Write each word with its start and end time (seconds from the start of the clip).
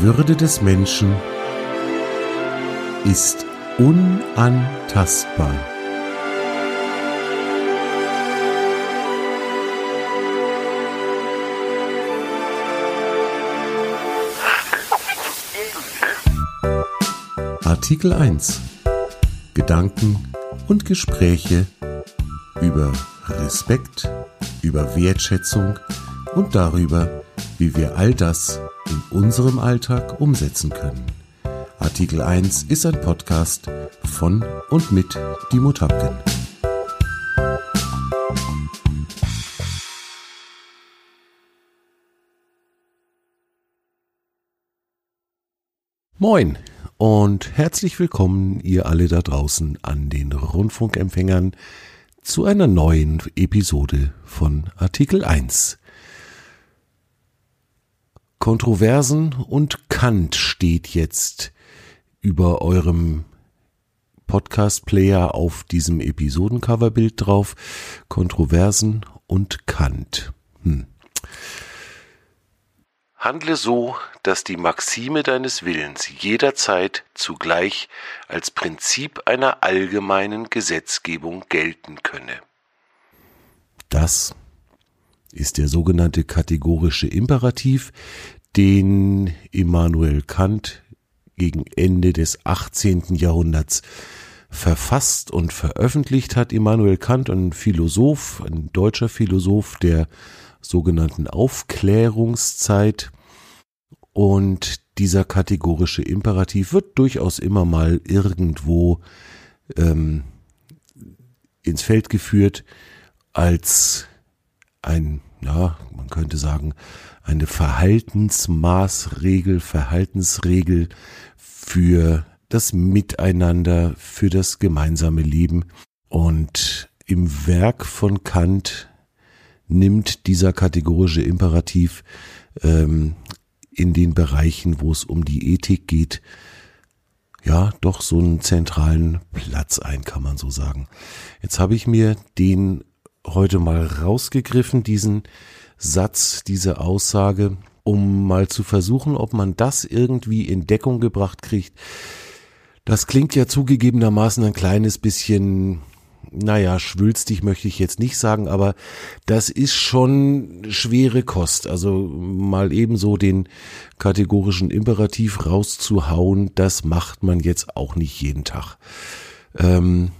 Würde 0.00 0.36
des 0.36 0.62
Menschen 0.62 1.12
ist 3.04 3.44
unantastbar. 3.78 5.52
Artikel 17.64 18.12
1 18.12 18.60
Gedanken 19.54 20.32
und 20.68 20.84
Gespräche 20.84 21.66
über 22.60 22.92
Respekt, 23.26 24.08
über 24.62 24.94
Wertschätzung 24.94 25.76
und 26.36 26.54
darüber, 26.54 27.24
wie 27.58 27.74
wir 27.74 27.96
all 27.96 28.14
das 28.14 28.60
in 28.90 29.02
unserem 29.10 29.58
Alltag 29.58 30.20
umsetzen 30.20 30.70
können. 30.70 31.04
Artikel 31.78 32.22
1 32.22 32.64
ist 32.64 32.86
ein 32.86 33.00
Podcast 33.00 33.70
von 34.04 34.44
und 34.70 34.92
mit 34.92 35.18
Dimo 35.52 35.72
Tapken. 35.72 36.16
Moin 46.18 46.58
und 46.96 47.56
herzlich 47.56 47.98
willkommen 48.00 48.60
ihr 48.60 48.86
alle 48.86 49.08
da 49.08 49.20
draußen 49.20 49.78
an 49.82 50.08
den 50.08 50.32
Rundfunkempfängern 50.32 51.52
zu 52.22 52.44
einer 52.44 52.66
neuen 52.66 53.22
Episode 53.36 54.12
von 54.24 54.64
Artikel 54.76 55.24
1. 55.24 55.78
Kontroversen 58.38 59.34
und 59.34 59.88
Kant 59.88 60.36
steht 60.36 60.88
jetzt 60.88 61.52
über 62.20 62.62
eurem 62.62 63.24
Podcast-Player 64.26 65.34
auf 65.34 65.64
diesem 65.64 66.00
Episodencoverbild 66.00 67.14
drauf. 67.16 67.56
Kontroversen 68.08 69.04
und 69.26 69.66
Kant. 69.66 70.32
Hm. 70.62 70.86
Handle 73.16 73.56
so, 73.56 73.96
dass 74.22 74.44
die 74.44 74.56
Maxime 74.56 75.24
deines 75.24 75.64
Willens 75.64 76.08
jederzeit 76.20 77.04
zugleich 77.14 77.88
als 78.28 78.52
Prinzip 78.52 79.22
einer 79.26 79.64
allgemeinen 79.64 80.50
Gesetzgebung 80.50 81.44
gelten 81.48 82.02
könne. 82.04 82.40
Das 83.88 84.34
ist 85.32 85.58
der 85.58 85.68
sogenannte 85.68 86.24
kategorische 86.24 87.06
Imperativ, 87.06 87.92
den 88.56 89.32
Immanuel 89.50 90.22
Kant 90.22 90.82
gegen 91.36 91.64
Ende 91.76 92.12
des 92.12 92.38
18. 92.44 93.14
Jahrhunderts 93.14 93.82
verfasst 94.50 95.30
und 95.30 95.52
veröffentlicht 95.52 96.36
hat. 96.36 96.52
Immanuel 96.52 96.96
Kant, 96.96 97.30
ein 97.30 97.52
Philosoph, 97.52 98.42
ein 98.42 98.70
deutscher 98.72 99.08
Philosoph 99.08 99.76
der 99.78 100.08
sogenannten 100.60 101.28
Aufklärungszeit. 101.28 103.12
Und 104.12 104.80
dieser 104.98 105.24
kategorische 105.24 106.02
Imperativ 106.02 106.72
wird 106.72 106.98
durchaus 106.98 107.38
immer 107.38 107.64
mal 107.64 108.00
irgendwo 108.04 109.00
ähm, 109.76 110.24
ins 111.62 111.82
Feld 111.82 112.08
geführt 112.08 112.64
als 113.32 114.08
ein, 114.82 115.20
ja, 115.40 115.78
man 115.94 116.08
könnte 116.08 116.36
sagen, 116.36 116.74
eine 117.22 117.46
Verhaltensmaßregel, 117.46 119.60
Verhaltensregel 119.60 120.88
für 121.36 122.26
das 122.48 122.72
Miteinander, 122.72 123.94
für 123.96 124.30
das 124.30 124.58
gemeinsame 124.58 125.22
Leben. 125.22 125.66
Und 126.08 126.90
im 127.06 127.46
Werk 127.46 127.84
von 127.84 128.24
Kant 128.24 128.88
nimmt 129.66 130.26
dieser 130.26 130.52
kategorische 130.52 131.22
Imperativ 131.22 132.04
ähm, 132.62 133.16
in 133.70 133.92
den 133.92 134.14
Bereichen, 134.14 134.80
wo 134.80 134.92
es 134.92 135.04
um 135.04 135.24
die 135.24 135.52
Ethik 135.52 135.86
geht, 135.86 136.22
ja, 137.44 137.72
doch 137.80 138.02
so 138.02 138.18
einen 138.18 138.40
zentralen 138.40 139.20
Platz 139.32 139.78
ein, 139.78 140.04
kann 140.04 140.22
man 140.22 140.36
so 140.36 140.50
sagen. 140.50 140.88
Jetzt 141.40 141.58
habe 141.58 141.74
ich 141.74 141.86
mir 141.86 142.16
den 142.36 142.84
heute 143.34 143.58
mal 143.58 143.86
rausgegriffen, 143.86 144.82
diesen 144.82 145.22
Satz, 145.76 146.42
diese 146.44 146.80
Aussage, 146.80 147.56
um 147.84 148.26
mal 148.26 148.48
zu 148.48 148.62
versuchen, 148.62 149.16
ob 149.16 149.32
man 149.32 149.56
das 149.56 149.84
irgendwie 149.84 150.42
in 150.42 150.66
Deckung 150.66 151.00
gebracht 151.00 151.42
kriegt. 151.42 151.72
Das 152.84 153.06
klingt 153.06 153.34
ja 153.34 153.46
zugegebenermaßen 153.46 154.42
ein 154.44 154.52
kleines 154.52 154.98
bisschen, 154.98 155.80
naja, 156.30 156.78
schwülstig 156.78 157.42
möchte 157.42 157.68
ich 157.68 157.78
jetzt 157.78 158.00
nicht 158.00 158.18
sagen, 158.18 158.48
aber 158.48 158.74
das 159.26 159.50
ist 159.50 159.74
schon 159.74 160.66
schwere 160.70 161.22
Kost. 161.22 161.66
Also 161.66 161.92
mal 161.92 162.72
ebenso 162.72 163.16
den 163.16 163.48
kategorischen 163.98 164.70
Imperativ 164.70 165.46
rauszuhauen, 165.46 166.50
das 166.54 166.84
macht 166.84 167.22
man 167.22 167.40
jetzt 167.40 167.76
auch 167.76 167.94
nicht 167.94 168.20
jeden 168.20 168.44
Tag. 168.44 168.78
Ähm, 169.56 170.10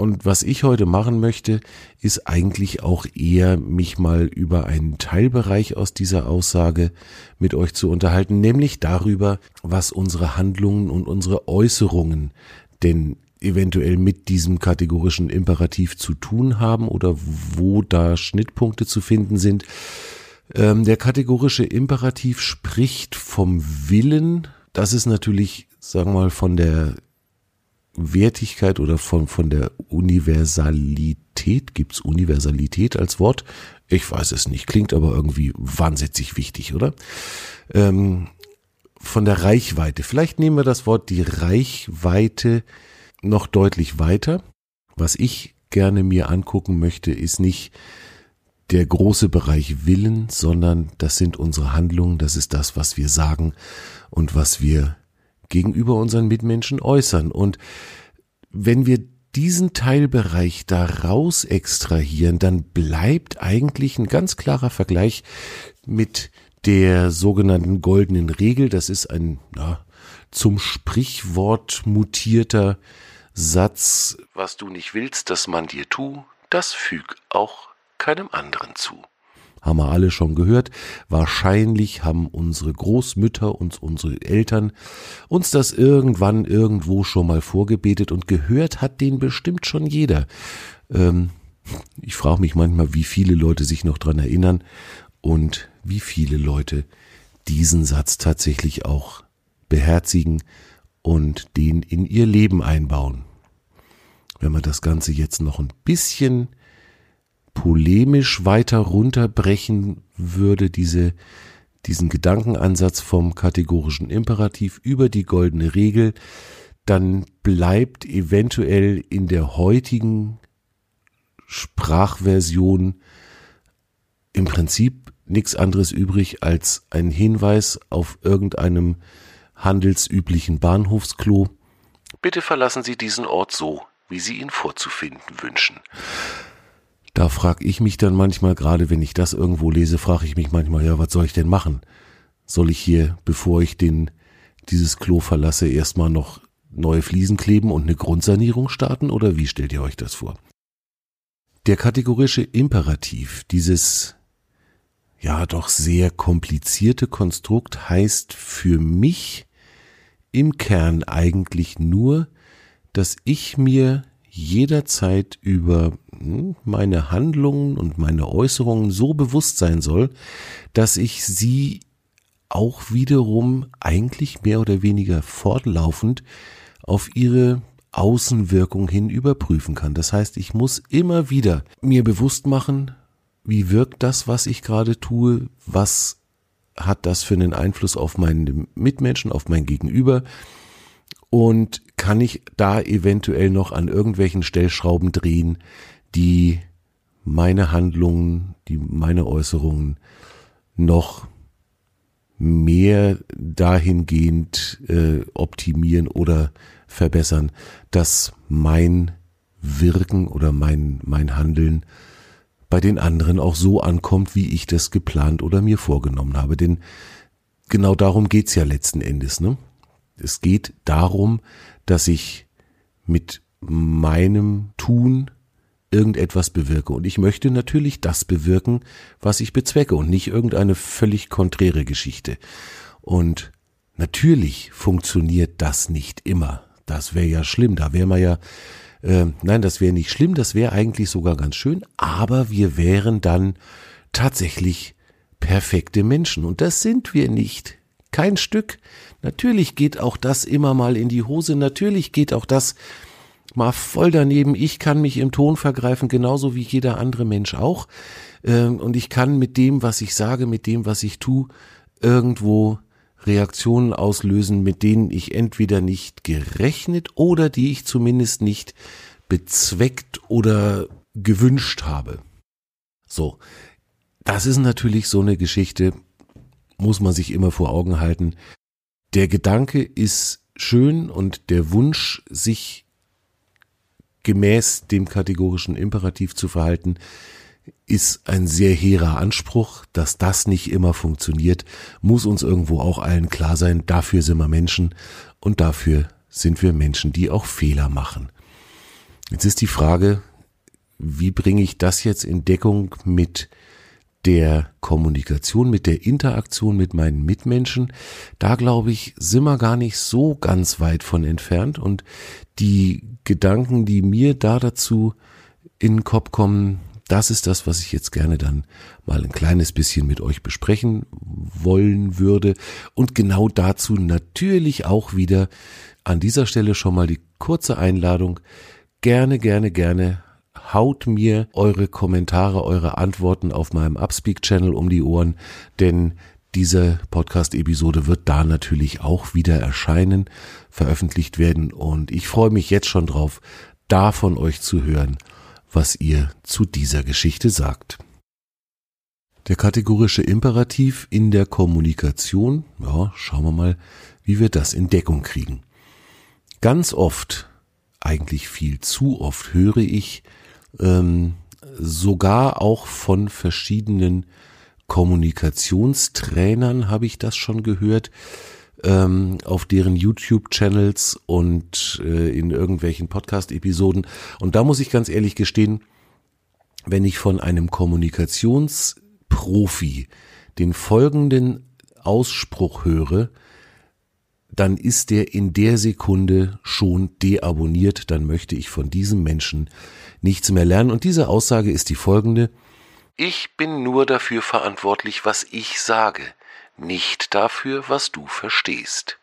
und 0.00 0.24
was 0.24 0.42
ich 0.42 0.64
heute 0.64 0.86
machen 0.86 1.20
möchte, 1.20 1.60
ist 2.00 2.26
eigentlich 2.26 2.82
auch 2.82 3.06
eher 3.14 3.58
mich 3.58 3.98
mal 3.98 4.24
über 4.24 4.66
einen 4.66 4.96
Teilbereich 4.96 5.76
aus 5.76 5.92
dieser 5.92 6.26
Aussage 6.26 6.90
mit 7.38 7.54
euch 7.54 7.74
zu 7.74 7.90
unterhalten, 7.90 8.40
nämlich 8.40 8.80
darüber, 8.80 9.38
was 9.62 9.92
unsere 9.92 10.36
Handlungen 10.36 10.88
und 10.88 11.06
unsere 11.06 11.46
Äußerungen 11.48 12.32
denn 12.82 13.16
eventuell 13.40 13.98
mit 13.98 14.28
diesem 14.28 14.58
kategorischen 14.58 15.28
Imperativ 15.28 15.96
zu 15.96 16.14
tun 16.14 16.58
haben 16.58 16.88
oder 16.88 17.16
wo 17.54 17.82
da 17.82 18.16
Schnittpunkte 18.16 18.86
zu 18.86 19.00
finden 19.00 19.36
sind. 19.36 19.64
Ähm, 20.54 20.84
der 20.84 20.96
kategorische 20.96 21.64
Imperativ 21.64 22.40
spricht 22.40 23.14
vom 23.14 23.62
Willen. 23.88 24.48
Das 24.72 24.94
ist 24.94 25.06
natürlich, 25.06 25.68
sagen 25.78 26.12
wir 26.12 26.20
mal, 26.20 26.30
von 26.30 26.56
der 26.56 26.94
Wertigkeit 27.94 28.80
oder 28.80 28.98
von, 28.98 29.26
von 29.26 29.50
der 29.50 29.72
Universalität, 29.88 31.74
gibt's 31.74 32.00
Universalität 32.00 32.96
als 32.96 33.18
Wort? 33.18 33.44
Ich 33.88 34.10
weiß 34.10 34.32
es 34.32 34.48
nicht, 34.48 34.66
klingt 34.66 34.92
aber 34.92 35.12
irgendwie 35.12 35.52
wahnsinnig 35.56 36.36
wichtig, 36.36 36.74
oder? 36.74 36.94
Ähm, 37.74 38.28
von 39.00 39.24
der 39.24 39.42
Reichweite. 39.42 40.02
Vielleicht 40.02 40.38
nehmen 40.38 40.56
wir 40.56 40.64
das 40.64 40.86
Wort 40.86 41.10
die 41.10 41.22
Reichweite 41.22 42.62
noch 43.22 43.46
deutlich 43.46 43.98
weiter. 43.98 44.42
Was 44.94 45.16
ich 45.16 45.54
gerne 45.70 46.02
mir 46.02 46.28
angucken 46.28 46.78
möchte, 46.78 47.10
ist 47.10 47.40
nicht 47.40 47.72
der 48.70 48.86
große 48.86 49.28
Bereich 49.28 49.86
Willen, 49.86 50.28
sondern 50.28 50.90
das 50.98 51.16
sind 51.16 51.36
unsere 51.36 51.72
Handlungen, 51.72 52.18
das 52.18 52.36
ist 52.36 52.54
das, 52.54 52.76
was 52.76 52.96
wir 52.96 53.08
sagen 53.08 53.54
und 54.10 54.34
was 54.34 54.60
wir 54.60 54.96
gegenüber 55.50 55.96
unseren 55.96 56.28
Mitmenschen 56.28 56.80
äußern. 56.80 57.30
Und 57.30 57.58
wenn 58.50 58.86
wir 58.86 58.98
diesen 59.36 59.72
Teilbereich 59.74 60.66
da 60.66 60.86
raus 60.86 61.44
extrahieren, 61.44 62.38
dann 62.38 62.62
bleibt 62.64 63.42
eigentlich 63.42 63.98
ein 63.98 64.06
ganz 64.06 64.36
klarer 64.36 64.70
Vergleich 64.70 65.22
mit 65.86 66.30
der 66.64 67.10
sogenannten 67.10 67.80
goldenen 67.80 68.30
Regel. 68.30 68.68
Das 68.68 68.88
ist 68.88 69.06
ein 69.06 69.38
na, 69.54 69.84
zum 70.30 70.58
Sprichwort 70.58 71.82
mutierter 71.84 72.78
Satz. 73.32 74.16
Was 74.34 74.56
du 74.56 74.68
nicht 74.68 74.94
willst, 74.94 75.30
dass 75.30 75.46
man 75.46 75.66
dir 75.66 75.88
tu, 75.88 76.24
das 76.50 76.72
füg 76.72 77.16
auch 77.28 77.68
keinem 77.98 78.28
anderen 78.32 78.74
zu 78.74 79.02
haben 79.60 79.78
wir 79.78 79.90
alle 79.90 80.10
schon 80.10 80.34
gehört. 80.34 80.70
Wahrscheinlich 81.08 82.04
haben 82.04 82.26
unsere 82.26 82.72
Großmütter 82.72 83.54
und 83.54 83.82
unsere 83.82 84.20
Eltern 84.22 84.72
uns 85.28 85.50
das 85.50 85.72
irgendwann 85.72 86.44
irgendwo 86.44 87.04
schon 87.04 87.26
mal 87.26 87.40
vorgebetet 87.40 88.12
und 88.12 88.26
gehört 88.26 88.80
hat 88.80 89.00
den 89.00 89.18
bestimmt 89.18 89.66
schon 89.66 89.86
jeder. 89.86 90.26
Ähm, 90.90 91.30
ich 92.00 92.16
frage 92.16 92.40
mich 92.40 92.54
manchmal, 92.54 92.94
wie 92.94 93.04
viele 93.04 93.34
Leute 93.34 93.64
sich 93.64 93.84
noch 93.84 93.98
dran 93.98 94.18
erinnern 94.18 94.64
und 95.20 95.68
wie 95.84 96.00
viele 96.00 96.36
Leute 96.36 96.84
diesen 97.48 97.84
Satz 97.84 98.18
tatsächlich 98.18 98.84
auch 98.84 99.22
beherzigen 99.68 100.42
und 101.02 101.56
den 101.56 101.82
in 101.82 102.04
ihr 102.04 102.26
Leben 102.26 102.62
einbauen. 102.62 103.24
Wenn 104.38 104.52
man 104.52 104.62
das 104.62 104.80
Ganze 104.82 105.12
jetzt 105.12 105.40
noch 105.42 105.58
ein 105.58 105.72
bisschen 105.84 106.48
polemisch 107.60 108.46
weiter 108.46 108.78
runterbrechen 108.78 110.02
würde, 110.16 110.70
diese, 110.70 111.12
diesen 111.84 112.08
Gedankenansatz 112.08 113.00
vom 113.00 113.34
kategorischen 113.34 114.08
Imperativ 114.08 114.80
über 114.82 115.10
die 115.10 115.24
goldene 115.24 115.74
Regel, 115.74 116.14
dann 116.86 117.26
bleibt 117.42 118.06
eventuell 118.06 119.04
in 119.10 119.28
der 119.28 119.58
heutigen 119.58 120.38
Sprachversion 121.46 123.02
im 124.32 124.46
Prinzip 124.46 125.12
nichts 125.26 125.54
anderes 125.54 125.92
übrig 125.92 126.42
als 126.42 126.86
ein 126.88 127.10
Hinweis 127.10 127.78
auf 127.90 128.16
irgendeinem 128.22 128.96
handelsüblichen 129.54 130.60
Bahnhofsklo. 130.60 131.50
Bitte 132.22 132.40
verlassen 132.40 132.84
Sie 132.84 132.96
diesen 132.96 133.26
Ort 133.26 133.52
so, 133.52 133.82
wie 134.08 134.18
Sie 134.18 134.40
ihn 134.40 134.48
vorzufinden 134.48 135.42
wünschen. 135.42 135.78
Da 137.20 137.28
frage 137.28 137.66
ich 137.66 137.82
mich 137.82 137.98
dann 137.98 138.14
manchmal, 138.14 138.54
gerade 138.54 138.88
wenn 138.88 139.02
ich 139.02 139.12
das 139.12 139.34
irgendwo 139.34 139.70
lese, 139.70 139.98
frage 139.98 140.24
ich 140.24 140.36
mich 140.36 140.52
manchmal, 140.52 140.86
ja, 140.86 140.98
was 140.98 141.12
soll 141.12 141.26
ich 141.26 141.34
denn 141.34 141.48
machen? 141.48 141.82
Soll 142.46 142.70
ich 142.70 142.78
hier, 142.78 143.18
bevor 143.26 143.60
ich 143.60 143.76
den, 143.76 144.10
dieses 144.70 144.96
Klo 144.96 145.20
verlasse, 145.20 145.68
erstmal 145.68 146.08
noch 146.08 146.40
neue 146.70 147.02
Fliesen 147.02 147.36
kleben 147.36 147.72
und 147.72 147.82
eine 147.82 147.94
Grundsanierung 147.94 148.70
starten 148.70 149.10
oder 149.10 149.36
wie 149.36 149.46
stellt 149.46 149.74
ihr 149.74 149.82
euch 149.82 149.96
das 149.96 150.14
vor? 150.14 150.38
Der 151.66 151.76
kategorische 151.76 152.40
Imperativ, 152.40 153.44
dieses 153.50 154.16
ja 155.18 155.44
doch 155.44 155.68
sehr 155.68 156.10
komplizierte 156.10 157.06
Konstrukt 157.06 157.90
heißt 157.90 158.32
für 158.32 158.78
mich 158.78 159.46
im 160.32 160.56
Kern 160.56 161.04
eigentlich 161.04 161.78
nur, 161.78 162.28
dass 162.94 163.16
ich 163.24 163.58
mir 163.58 164.04
jederzeit 164.40 165.38
über 165.40 165.92
hm, 166.18 166.56
meine 166.64 167.10
Handlungen 167.10 167.76
und 167.76 167.98
meine 167.98 168.28
Äußerungen 168.28 168.90
so 168.90 169.14
bewusst 169.14 169.58
sein 169.58 169.80
soll, 169.80 170.10
dass 170.72 170.96
ich 170.96 171.24
sie 171.24 171.80
auch 172.48 172.90
wiederum 172.90 173.66
eigentlich 173.78 174.42
mehr 174.42 174.60
oder 174.60 174.82
weniger 174.82 175.22
fortlaufend 175.22 176.24
auf 176.82 177.14
ihre 177.14 177.62
Außenwirkung 177.92 178.88
hin 178.88 179.10
überprüfen 179.10 179.74
kann. 179.74 179.94
Das 179.94 180.12
heißt, 180.12 180.36
ich 180.36 180.54
muss 180.54 180.82
immer 180.88 181.30
wieder 181.30 181.64
mir 181.80 182.04
bewusst 182.04 182.46
machen, 182.46 182.92
wie 183.44 183.70
wirkt 183.70 184.02
das, 184.02 184.28
was 184.28 184.46
ich 184.46 184.62
gerade 184.62 184.98
tue, 185.00 185.48
was 185.66 186.20
hat 186.76 187.06
das 187.06 187.22
für 187.22 187.34
einen 187.34 187.52
Einfluss 187.52 187.96
auf 187.96 188.16
meine 188.16 188.66
Mitmenschen, 188.74 189.32
auf 189.32 189.48
mein 189.48 189.66
Gegenüber 189.66 190.22
und 191.30 191.82
kann 191.96 192.20
ich 192.20 192.42
da 192.56 192.80
eventuell 192.80 193.50
noch 193.50 193.72
an 193.72 193.88
irgendwelchen 193.88 194.42
Stellschrauben 194.42 195.12
drehen, 195.12 195.58
die 196.14 196.60
meine 197.24 197.70
Handlungen, 197.72 198.54
die 198.68 198.78
meine 198.78 199.26
Äußerungen 199.26 199.98
noch 200.76 201.28
mehr 202.38 203.18
dahingehend 203.36 204.80
äh, 204.88 205.20
optimieren 205.34 206.08
oder 206.08 206.52
verbessern, 206.86 207.52
dass 207.90 208.32
mein 208.48 209.12
Wirken 209.60 210.26
oder 210.26 210.50
mein, 210.50 211.00
mein 211.04 211.36
Handeln 211.36 211.84
bei 212.70 212.80
den 212.80 212.98
anderen 212.98 213.38
auch 213.38 213.56
so 213.56 213.80
ankommt, 213.80 214.34
wie 214.34 214.54
ich 214.54 214.66
das 214.66 214.90
geplant 214.90 215.42
oder 215.42 215.60
mir 215.60 215.76
vorgenommen 215.76 216.36
habe. 216.36 216.56
Denn 216.56 216.78
genau 217.68 217.94
darum 217.94 218.28
geht's 218.28 218.54
ja 218.54 218.64
letzten 218.64 219.02
Endes. 219.02 219.40
Ne? 219.40 219.58
Es 220.20 220.40
geht 220.40 220.74
darum, 220.84 221.40
dass 221.86 222.08
ich 222.08 222.46
mit 223.06 223.42
meinem 223.60 224.70
Tun 224.76 225.30
irgendetwas 225.90 226.50
bewirke. 226.50 226.92
Und 226.92 227.06
ich 227.06 227.18
möchte 227.18 227.50
natürlich 227.50 228.00
das 228.00 228.24
bewirken, 228.24 228.80
was 229.20 229.40
ich 229.40 229.52
bezwecke 229.52 229.96
und 229.96 230.08
nicht 230.08 230.28
irgendeine 230.28 230.74
völlig 230.74 231.28
konträre 231.28 231.84
Geschichte. 231.84 232.38
Und 233.00 233.50
natürlich 233.96 234.70
funktioniert 234.72 235.54
das 235.58 235.88
nicht 235.88 236.20
immer. 236.24 236.64
Das 236.86 237.14
wäre 237.14 237.26
ja 237.26 237.44
schlimm. 237.44 237.76
Da 237.76 237.92
wäre 237.92 238.06
man 238.06 238.20
ja, 238.20 238.38
äh, 239.02 239.26
nein, 239.42 239.62
das 239.62 239.80
wäre 239.80 239.92
nicht 239.92 240.10
schlimm, 240.10 240.34
das 240.34 240.54
wäre 240.54 240.72
eigentlich 240.72 241.10
sogar 241.10 241.36
ganz 241.36 241.56
schön, 241.56 241.84
aber 241.96 242.50
wir 242.50 242.76
wären 242.76 243.20
dann 243.20 243.54
tatsächlich 244.12 244.94
perfekte 245.40 246.04
Menschen. 246.04 246.44
Und 246.44 246.60
das 246.60 246.82
sind 246.82 247.14
wir 247.14 247.28
nicht. 247.30 247.78
Kein 248.12 248.36
Stück. 248.36 248.78
Natürlich 249.22 249.74
geht 249.74 250.00
auch 250.00 250.16
das 250.16 250.44
immer 250.44 250.74
mal 250.74 250.96
in 250.96 251.08
die 251.08 251.22
Hose. 251.22 251.56
Natürlich 251.56 252.12
geht 252.12 252.32
auch 252.32 252.46
das 252.46 252.74
mal 253.54 253.72
voll 253.72 254.10
daneben. 254.10 254.54
Ich 254.54 254.78
kann 254.78 255.00
mich 255.00 255.18
im 255.18 255.32
Ton 255.32 255.56
vergreifen, 255.56 256.08
genauso 256.08 256.54
wie 256.54 256.62
jeder 256.62 256.98
andere 256.98 257.24
Mensch 257.24 257.54
auch. 257.54 257.88
Ähm, 258.44 258.78
und 258.78 258.96
ich 258.96 259.08
kann 259.08 259.38
mit 259.38 259.56
dem, 259.56 259.82
was 259.82 260.00
ich 260.00 260.14
sage, 260.14 260.46
mit 260.46 260.66
dem, 260.66 260.86
was 260.86 261.02
ich 261.02 261.18
tue, 261.18 261.48
irgendwo 262.00 262.78
Reaktionen 263.24 263.92
auslösen, 263.92 264.62
mit 264.62 264.82
denen 264.82 265.10
ich 265.10 265.34
entweder 265.34 265.80
nicht 265.80 266.24
gerechnet 266.24 267.08
oder 267.14 267.50
die 267.50 267.70
ich 267.70 267.84
zumindest 267.84 268.40
nicht 268.40 268.74
bezweckt 269.28 270.20
oder 270.28 270.86
gewünscht 271.14 271.82
habe. 271.82 272.20
So, 273.06 273.38
das 274.24 274.46
ist 274.46 274.58
natürlich 274.58 275.08
so 275.08 275.20
eine 275.20 275.36
Geschichte, 275.36 275.92
muss 276.78 277.00
man 277.00 277.12
sich 277.12 277.32
immer 277.32 277.50
vor 277.50 277.70
Augen 277.70 278.00
halten. 278.00 278.36
Der 279.14 279.26
Gedanke 279.28 279.82
ist 279.82 280.44
schön 280.56 281.10
und 281.10 281.50
der 281.50 281.72
Wunsch, 281.72 282.22
sich 282.30 282.84
gemäß 284.22 284.86
dem 284.86 285.08
kategorischen 285.08 285.74
Imperativ 285.74 286.34
zu 286.34 286.46
verhalten, 286.46 286.96
ist 287.86 288.28
ein 288.28 288.46
sehr 288.46 288.74
hehrer 288.74 289.16
Anspruch, 289.16 289.84
dass 289.92 290.18
das 290.18 290.46
nicht 290.46 290.70
immer 290.70 290.94
funktioniert, 290.94 291.64
muss 292.00 292.26
uns 292.26 292.42
irgendwo 292.42 292.80
auch 292.80 292.98
allen 292.98 293.28
klar 293.28 293.56
sein. 293.56 293.84
Dafür 293.86 294.22
sind 294.22 294.38
wir 294.38 294.48
Menschen 294.48 294.94
und 295.40 295.60
dafür 295.60 296.08
sind 296.28 296.62
wir 296.62 296.72
Menschen, 296.72 297.12
die 297.12 297.30
auch 297.30 297.44
Fehler 297.44 297.88
machen. 297.88 298.30
Jetzt 299.30 299.44
ist 299.44 299.60
die 299.60 299.66
Frage, 299.66 300.22
wie 300.98 301.30
bringe 301.30 301.62
ich 301.62 301.78
das 301.78 302.04
jetzt 302.04 302.24
in 302.24 302.44
Deckung 302.44 302.94
mit 303.04 303.48
der 304.26 304.70
Kommunikation, 304.80 305.70
mit 305.70 305.86
der 305.86 306.04
Interaktion 306.04 306.76
mit 306.76 306.94
meinen 306.94 307.24
Mitmenschen, 307.24 307.92
da 308.38 308.54
glaube 308.54 308.90
ich, 308.90 309.14
sind 309.18 309.44
wir 309.44 309.58
gar 309.58 309.76
nicht 309.76 309.96
so 309.96 310.34
ganz 310.34 310.80
weit 310.80 311.02
von 311.02 311.24
entfernt 311.24 311.78
und 311.78 312.04
die 312.58 313.18
Gedanken, 313.24 313.86
die 313.86 314.02
mir 314.02 314.34
da 314.34 314.58
dazu 314.58 315.14
in 315.78 315.96
den 315.96 316.04
Kopf 316.04 316.30
kommen, 316.30 316.80
das 317.08 317.30
ist 317.30 317.46
das, 317.46 317.66
was 317.66 317.80
ich 317.80 317.90
jetzt 317.90 318.12
gerne 318.12 318.38
dann 318.38 318.64
mal 319.04 319.24
ein 319.24 319.32
kleines 319.32 319.72
bisschen 319.72 320.06
mit 320.06 320.20
euch 320.20 320.44
besprechen 320.44 321.06
wollen 321.10 322.18
würde. 322.18 322.54
Und 322.94 323.16
genau 323.16 323.48
dazu 323.48 323.94
natürlich 323.94 324.86
auch 324.86 325.16
wieder 325.16 325.48
an 326.04 326.20
dieser 326.20 326.46
Stelle 326.46 326.74
schon 326.76 326.94
mal 326.94 327.08
die 327.08 327.18
kurze 327.38 327.78
Einladung. 327.78 328.38
Gerne, 329.00 329.40
gerne, 329.40 329.72
gerne 329.72 330.22
haut 330.56 331.06
mir 331.06 331.48
eure 331.52 331.88
Kommentare, 331.88 332.64
eure 332.64 332.98
Antworten 332.98 333.52
auf 333.52 333.72
meinem 333.72 333.96
Upspeak-Channel 333.96 334.74
um 334.74 334.88
die 334.88 335.02
Ohren, 335.02 335.36
denn 335.78 336.14
diese 336.54 336.98
Podcast-Episode 337.10 338.06
wird 338.06 338.28
da 338.28 338.44
natürlich 338.44 339.00
auch 339.00 339.34
wieder 339.34 339.58
erscheinen, 339.60 340.28
veröffentlicht 340.68 341.38
werden 341.38 341.72
und 341.72 342.10
ich 342.10 342.26
freue 342.26 342.50
mich 342.50 342.70
jetzt 342.70 342.88
schon 342.88 343.06
drauf, 343.06 343.40
da 343.88 344.12
von 344.12 344.36
euch 344.36 344.60
zu 344.60 344.82
hören 344.82 345.16
was 345.72 345.96
ihr 345.96 346.30
zu 346.42 346.64
dieser 346.64 347.02
Geschichte 347.02 347.50
sagt. 347.50 347.98
Der 349.48 349.56
kategorische 349.56 350.22
Imperativ 350.22 351.06
in 351.10 351.30
der 351.30 351.46
Kommunikation, 351.46 352.64
ja, 352.78 353.12
schauen 353.16 353.44
wir 353.44 353.52
mal, 353.52 353.78
wie 354.22 354.38
wir 354.38 354.48
das 354.48 354.74
in 354.74 354.88
Deckung 354.88 355.22
kriegen. 355.22 355.62
Ganz 356.60 356.92
oft, 356.92 357.48
eigentlich 358.00 358.48
viel 358.48 358.80
zu 358.80 359.20
oft, 359.20 359.54
höre 359.54 359.78
ich 359.78 360.22
ähm, 360.78 361.34
sogar 361.78 362.62
auch 362.62 362.86
von 362.86 363.28
verschiedenen 363.28 364.24
Kommunikationstrainern 364.86 366.88
habe 366.88 367.04
ich 367.06 367.18
das 367.18 367.36
schon 367.36 367.62
gehört, 367.62 368.10
ähm, 368.82 369.38
auf 369.44 369.66
deren 369.66 369.94
YouTube-Channels 369.94 371.20
und 371.26 372.02
äh, 372.04 372.36
in 372.36 372.50
irgendwelchen 372.50 373.06
Podcast-Episoden. 373.08 374.04
Und 374.40 374.56
da 374.56 374.64
muss 374.64 374.80
ich 374.80 374.90
ganz 374.90 375.08
ehrlich 375.08 375.36
gestehen, 375.36 375.84
wenn 376.86 377.04
ich 377.04 377.18
von 377.18 377.38
einem 377.40 377.70
Kommunikationsprofi 377.70 380.08
den 380.58 380.72
folgenden 380.72 381.66
Ausspruch 382.02 382.84
höre, 382.84 383.30
dann 384.52 384.76
ist 384.76 385.10
der 385.10 385.34
in 385.34 385.52
der 385.52 385.78
Sekunde 385.78 386.58
schon 386.62 387.10
deabonniert, 387.22 388.10
dann 388.10 388.26
möchte 388.26 388.54
ich 388.56 388.68
von 388.68 388.90
diesem 388.90 389.22
Menschen 389.22 389.70
nichts 390.20 390.50
mehr 390.50 390.64
lernen. 390.64 390.90
Und 390.90 391.04
diese 391.04 391.28
Aussage 391.28 391.70
ist 391.70 391.88
die 391.88 391.94
folgende. 391.94 392.50
Ich 393.16 393.56
bin 393.56 393.82
nur 393.82 394.06
dafür 394.06 394.42
verantwortlich, 394.42 395.24
was 395.24 395.46
ich 395.50 395.80
sage 395.80 396.22
nicht 396.80 397.34
dafür, 397.34 397.84
was 397.88 398.10
du 398.10 398.26
verstehst. 398.26 399.18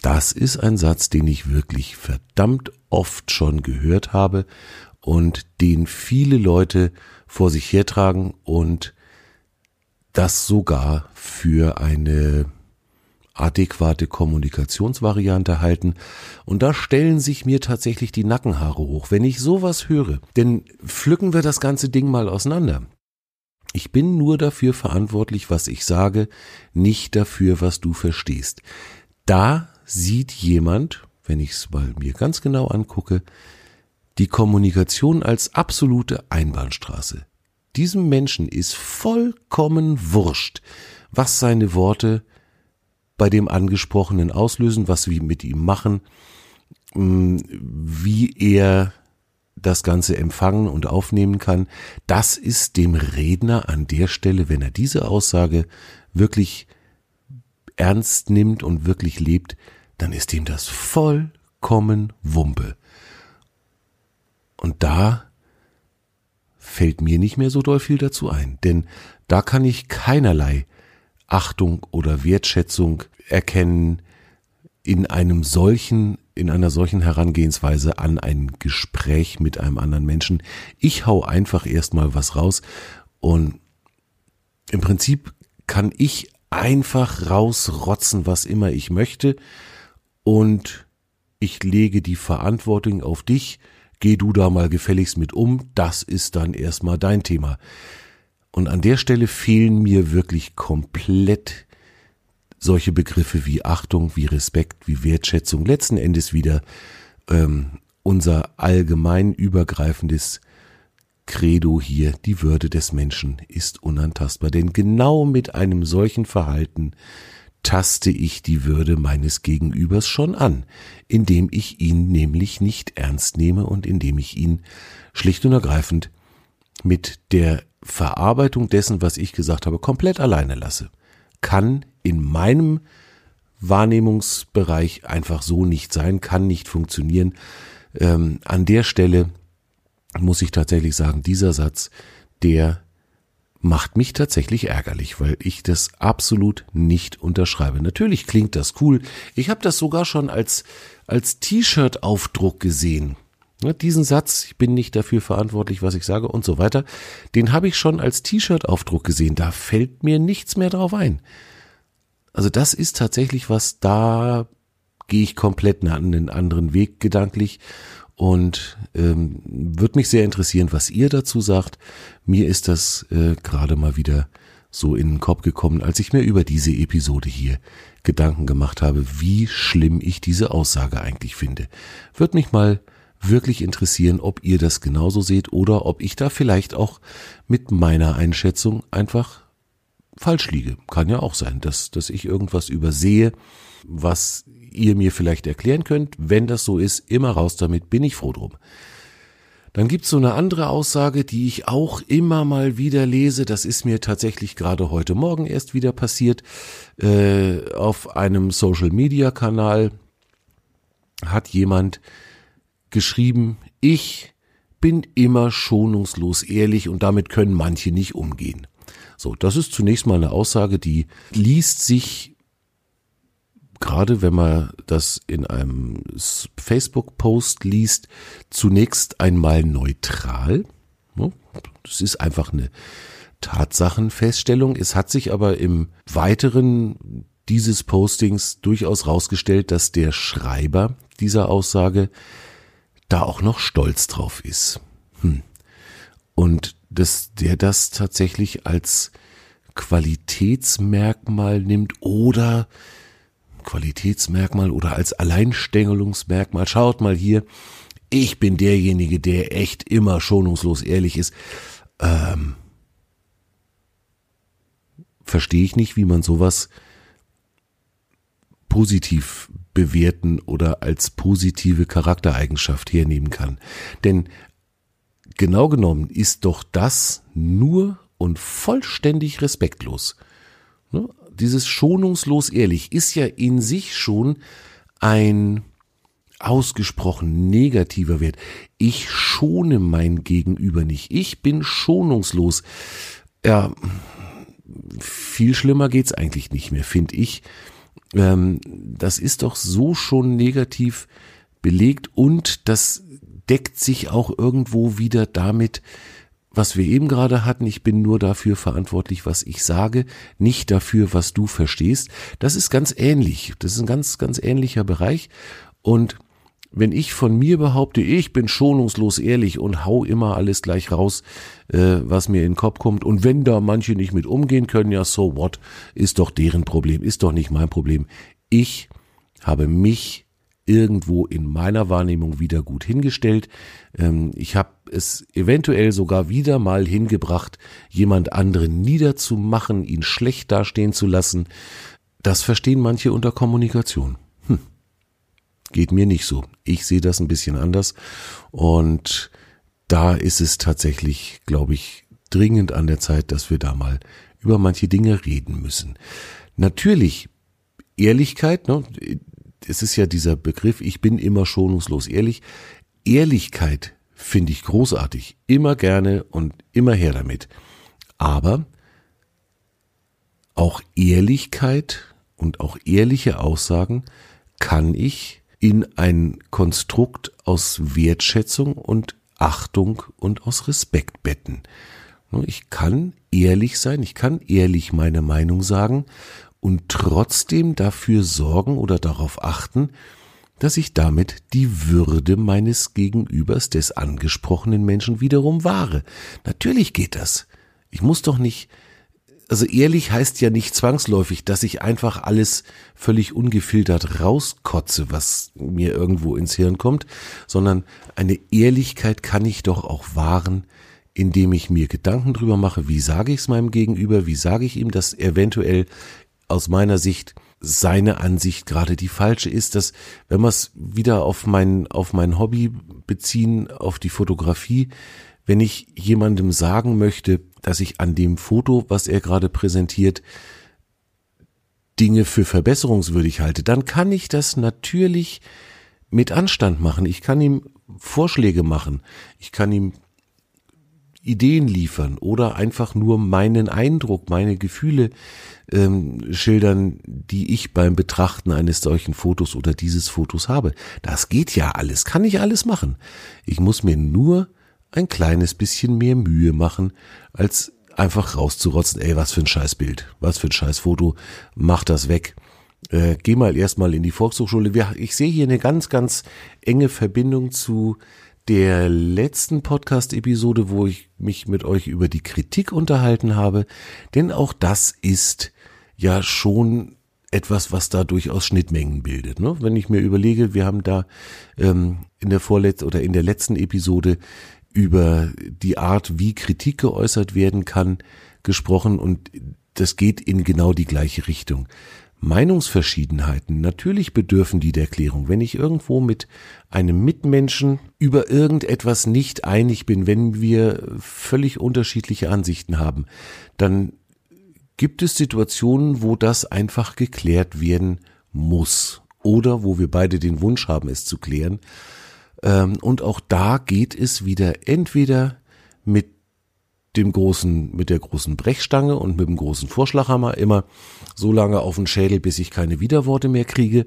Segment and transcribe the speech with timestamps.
[0.00, 4.46] Das ist ein Satz, den ich wirklich verdammt oft schon gehört habe
[5.00, 6.92] und den viele Leute
[7.26, 8.94] vor sich hertragen und
[10.12, 12.46] das sogar für eine
[13.42, 15.94] adäquate Kommunikationsvariante halten.
[16.44, 20.20] Und da stellen sich mir tatsächlich die Nackenhaare hoch, wenn ich sowas höre.
[20.36, 22.82] Denn pflücken wir das ganze Ding mal auseinander.
[23.72, 26.28] Ich bin nur dafür verantwortlich, was ich sage,
[26.72, 28.62] nicht dafür, was du verstehst.
[29.26, 33.22] Da sieht jemand, wenn ich es mal mir ganz genau angucke,
[34.18, 37.24] die Kommunikation als absolute Einbahnstraße.
[37.76, 40.60] Diesem Menschen ist vollkommen wurscht,
[41.10, 42.22] was seine Worte
[43.16, 46.00] bei dem Angesprochenen auslösen, was wir mit ihm machen,
[46.94, 48.92] mm, wie er
[49.56, 51.68] das Ganze empfangen und aufnehmen kann.
[52.06, 55.66] Das ist dem Redner an der Stelle, wenn er diese Aussage
[56.12, 56.66] wirklich
[57.76, 59.56] ernst nimmt und wirklich lebt,
[59.98, 62.76] dann ist ihm das vollkommen Wumpe.
[64.56, 65.24] Und da
[66.58, 68.86] fällt mir nicht mehr so doll viel dazu ein, denn
[69.28, 70.66] da kann ich keinerlei
[71.32, 74.02] Achtung oder Wertschätzung erkennen
[74.82, 80.42] in einem solchen, in einer solchen Herangehensweise an ein Gespräch mit einem anderen Menschen.
[80.78, 82.60] Ich hau einfach erstmal was raus
[83.20, 83.60] und
[84.70, 85.32] im Prinzip
[85.66, 89.36] kann ich einfach rausrotzen, was immer ich möchte
[90.24, 90.86] und
[91.38, 93.58] ich lege die Verantwortung auf dich,
[94.00, 97.56] geh du da mal gefälligst mit um, das ist dann erstmal dein Thema.
[98.52, 101.66] Und an der Stelle fehlen mir wirklich komplett
[102.58, 106.62] solche Begriffe wie Achtung, wie Respekt, wie Wertschätzung, letzten Endes wieder
[107.28, 110.40] ähm, unser allgemein übergreifendes
[111.26, 114.50] Credo hier, die Würde des Menschen ist unantastbar.
[114.50, 116.92] Denn genau mit einem solchen Verhalten
[117.62, 120.64] taste ich die Würde meines Gegenübers schon an,
[121.08, 124.60] indem ich ihn nämlich nicht ernst nehme und indem ich ihn
[125.12, 126.10] schlicht und ergreifend
[126.82, 130.90] mit der Verarbeitung dessen, was ich gesagt habe, komplett alleine lasse.
[131.40, 132.80] Kann in meinem
[133.60, 137.34] Wahrnehmungsbereich einfach so nicht sein, kann nicht funktionieren.
[137.98, 139.30] Ähm, an der Stelle
[140.18, 141.90] muss ich tatsächlich sagen, dieser Satz,
[142.42, 142.82] der
[143.60, 147.80] macht mich tatsächlich ärgerlich, weil ich das absolut nicht unterschreibe.
[147.80, 149.00] Natürlich klingt das cool.
[149.36, 150.64] Ich habe das sogar schon als
[151.06, 153.16] als T-Shirt-Aufdruck gesehen.
[153.62, 156.84] Ja, diesen Satz, ich bin nicht dafür verantwortlich, was ich sage und so weiter,
[157.34, 159.34] den habe ich schon als T-Shirt-Aufdruck gesehen.
[159.34, 161.20] Da fällt mir nichts mehr drauf ein.
[162.32, 164.48] Also das ist tatsächlich was, da
[165.06, 167.60] gehe ich komplett einen anderen Weg gedanklich
[168.14, 171.78] und ähm, würde mich sehr interessieren, was ihr dazu sagt.
[172.24, 174.28] Mir ist das äh, gerade mal wieder
[174.70, 177.58] so in den Kopf gekommen, als ich mir über diese Episode hier
[178.02, 181.68] Gedanken gemacht habe, wie schlimm ich diese Aussage eigentlich finde.
[182.14, 182.80] Würde mich mal
[183.22, 187.00] wirklich interessieren, ob ihr das genauso seht oder ob ich da vielleicht auch
[187.46, 189.42] mit meiner Einschätzung einfach
[190.16, 190.76] falsch liege.
[190.90, 193.32] Kann ja auch sein, dass, dass ich irgendwas übersehe,
[193.86, 196.16] was ihr mir vielleicht erklären könnt.
[196.18, 198.52] Wenn das so ist, immer raus damit, bin ich froh drum.
[199.72, 203.46] Dann gibt's so eine andere Aussage, die ich auch immer mal wieder lese.
[203.46, 206.42] Das ist mir tatsächlich gerade heute Morgen erst wieder passiert.
[207.00, 209.92] Äh, auf einem Social-Media-Kanal
[211.24, 212.00] hat jemand
[212.92, 214.34] geschrieben, ich
[214.80, 218.66] bin immer schonungslos ehrlich und damit können manche nicht umgehen.
[219.16, 222.32] So, das ist zunächst mal eine Aussage, die liest sich
[223.82, 226.02] gerade wenn man das in einem
[226.56, 228.08] Facebook-Post liest,
[228.48, 230.64] zunächst einmal neutral.
[231.82, 232.70] Das ist einfach eine
[233.40, 234.76] Tatsachenfeststellung.
[234.76, 242.08] Es hat sich aber im weiteren dieses Postings durchaus rausgestellt, dass der Schreiber dieser Aussage
[243.08, 244.80] da auch noch stolz drauf ist.
[245.20, 245.42] Hm.
[246.34, 249.12] Und dass der das tatsächlich als
[249.74, 252.68] Qualitätsmerkmal nimmt oder
[253.64, 256.66] Qualitätsmerkmal oder als Alleinstängelungsmerkmal.
[256.66, 257.44] Schaut mal hier,
[258.10, 261.32] ich bin derjenige, der echt immer schonungslos ehrlich ist.
[261.98, 262.56] Ähm,
[265.24, 266.68] Verstehe ich nicht, wie man sowas
[268.68, 273.58] positiv bewerten oder als positive Charaktereigenschaft hernehmen kann.
[274.04, 274.28] Denn
[275.36, 280.16] genau genommen ist doch das nur und vollständig respektlos.
[280.90, 281.08] Ne?
[281.38, 284.38] dieses schonungslos ehrlich ist ja in sich schon
[285.00, 285.62] ein
[286.38, 288.36] ausgesprochen negativer Wert.
[288.78, 291.12] Ich schone mein Gegenüber nicht.
[291.12, 292.62] Ich bin schonungslos.
[293.44, 293.72] Ja,
[294.98, 297.42] viel schlimmer geht's eigentlich nicht mehr, finde ich.
[298.14, 301.08] Ähm, das ist doch so schon negativ
[301.62, 303.04] belegt und das
[303.48, 305.82] deckt sich auch irgendwo wieder damit,
[306.54, 310.04] was wir eben gerade hatten, ich bin nur dafür verantwortlich, was ich sage,
[310.38, 312.10] nicht dafür, was du verstehst.
[312.38, 313.54] Das ist ganz ähnlich.
[313.58, 315.30] Das ist ein ganz, ganz ähnlicher Bereich.
[315.80, 316.16] Und
[316.72, 321.22] wenn ich von mir behaupte, ich bin schonungslos ehrlich und hau immer alles gleich raus,
[321.68, 323.04] äh, was mir in den Kopf kommt.
[323.04, 325.60] Und wenn da manche nicht mit umgehen können, ja, so what,
[325.94, 328.06] ist doch deren Problem, ist doch nicht mein Problem.
[328.48, 328.88] Ich
[329.42, 330.26] habe mich
[330.64, 333.48] irgendwo in meiner Wahrnehmung wieder gut hingestellt.
[333.98, 337.58] Ähm, ich habe es eventuell sogar wieder mal hingebracht,
[337.90, 341.46] jemand anderen niederzumachen, ihn schlecht dastehen zu lassen.
[342.22, 344.16] Das verstehen manche unter Kommunikation.
[345.72, 346.44] Geht mir nicht so.
[346.64, 347.94] Ich sehe das ein bisschen anders
[348.50, 349.30] und
[349.88, 354.00] da ist es tatsächlich, glaube ich, dringend an der Zeit, dass wir da mal
[354.40, 355.98] über manche Dinge reden müssen.
[356.56, 357.28] Natürlich,
[357.96, 358.84] Ehrlichkeit, ne,
[359.66, 362.42] es ist ja dieser Begriff, ich bin immer schonungslos ehrlich.
[363.04, 367.48] Ehrlichkeit finde ich großartig, immer gerne und immer her damit.
[368.18, 368.64] Aber
[370.54, 374.04] auch Ehrlichkeit und auch ehrliche Aussagen
[374.58, 381.62] kann ich in ein Konstrukt aus Wertschätzung und Achtung und aus Respekt betten.
[382.46, 386.04] Ich kann ehrlich sein, ich kann ehrlich meine Meinung sagen
[386.58, 389.90] und trotzdem dafür sorgen oder darauf achten,
[390.58, 396.02] dass ich damit die Würde meines Gegenübers des angesprochenen Menschen wiederum wahre.
[396.44, 397.46] Natürlich geht das.
[397.90, 398.68] Ich muss doch nicht,
[399.52, 405.92] also ehrlich heißt ja nicht zwangsläufig, dass ich einfach alles völlig ungefiltert rauskotze, was mir
[405.92, 407.04] irgendwo ins Hirn kommt,
[407.46, 410.64] sondern eine Ehrlichkeit kann ich doch auch wahren,
[411.12, 414.78] indem ich mir Gedanken drüber mache, wie sage ich es meinem Gegenüber, wie sage ich
[414.78, 415.84] ihm, dass eventuell
[416.48, 419.92] aus meiner Sicht seine Ansicht gerade die falsche ist, dass
[420.30, 422.72] wenn wir es wieder auf mein, auf mein Hobby
[423.06, 424.88] beziehen, auf die Fotografie,
[425.46, 430.22] wenn ich jemandem sagen möchte, dass ich an dem Foto, was er gerade präsentiert,
[431.98, 435.40] Dinge für verbesserungswürdig halte, dann kann ich das natürlich
[436.10, 437.06] mit Anstand machen.
[437.06, 437.62] Ich kann ihm
[437.98, 439.02] Vorschläge machen.
[439.38, 439.92] Ich kann ihm
[441.22, 445.10] Ideen liefern oder einfach nur meinen Eindruck, meine Gefühle
[445.70, 450.72] ähm, schildern, die ich beim Betrachten eines solchen Fotos oder dieses Fotos habe.
[451.00, 452.96] Das geht ja alles, kann ich alles machen.
[453.46, 454.48] Ich muss mir nur
[454.92, 456.92] ein kleines bisschen mehr Mühe machen,
[457.32, 461.14] als einfach rauszurotzen, ey, was für ein Scheißbild, was für ein Scheißfoto,
[461.54, 462.36] mach das weg.
[462.90, 464.72] Äh, geh mal erstmal in die Volkshochschule.
[464.96, 466.24] Ich sehe hier eine ganz, ganz
[466.60, 467.96] enge Verbindung zu
[468.48, 473.66] der letzten Podcast-Episode, wo ich mich mit euch über die Kritik unterhalten habe,
[474.14, 475.52] denn auch das ist
[475.96, 476.96] ja schon
[477.30, 479.40] etwas, was da durchaus Schnittmengen bildet.
[479.40, 479.56] Ne?
[479.60, 481.06] Wenn ich mir überlege, wir haben da
[481.56, 484.18] ähm, in der vorletzten oder in der letzten Episode
[484.72, 487.98] über die Art, wie Kritik geäußert werden kann,
[488.42, 489.30] gesprochen und
[489.74, 491.68] das geht in genau die gleiche Richtung.
[492.24, 495.28] Meinungsverschiedenheiten, natürlich bedürfen die der Klärung.
[495.28, 496.28] Wenn ich irgendwo mit
[496.70, 503.06] einem Mitmenschen über irgendetwas nicht einig bin, wenn wir völlig unterschiedliche Ansichten haben,
[503.56, 503.94] dann
[504.76, 507.98] gibt es Situationen, wo das einfach geklärt werden
[508.32, 511.58] muss oder wo wir beide den Wunsch haben, es zu klären.
[512.42, 515.36] Ähm, und auch da geht es wieder entweder
[515.84, 516.06] mit
[516.96, 520.64] dem großen, mit der großen Brechstange und mit dem großen Vorschlaghammer immer
[521.14, 523.86] so lange auf den Schädel, bis ich keine Widerworte mehr kriege.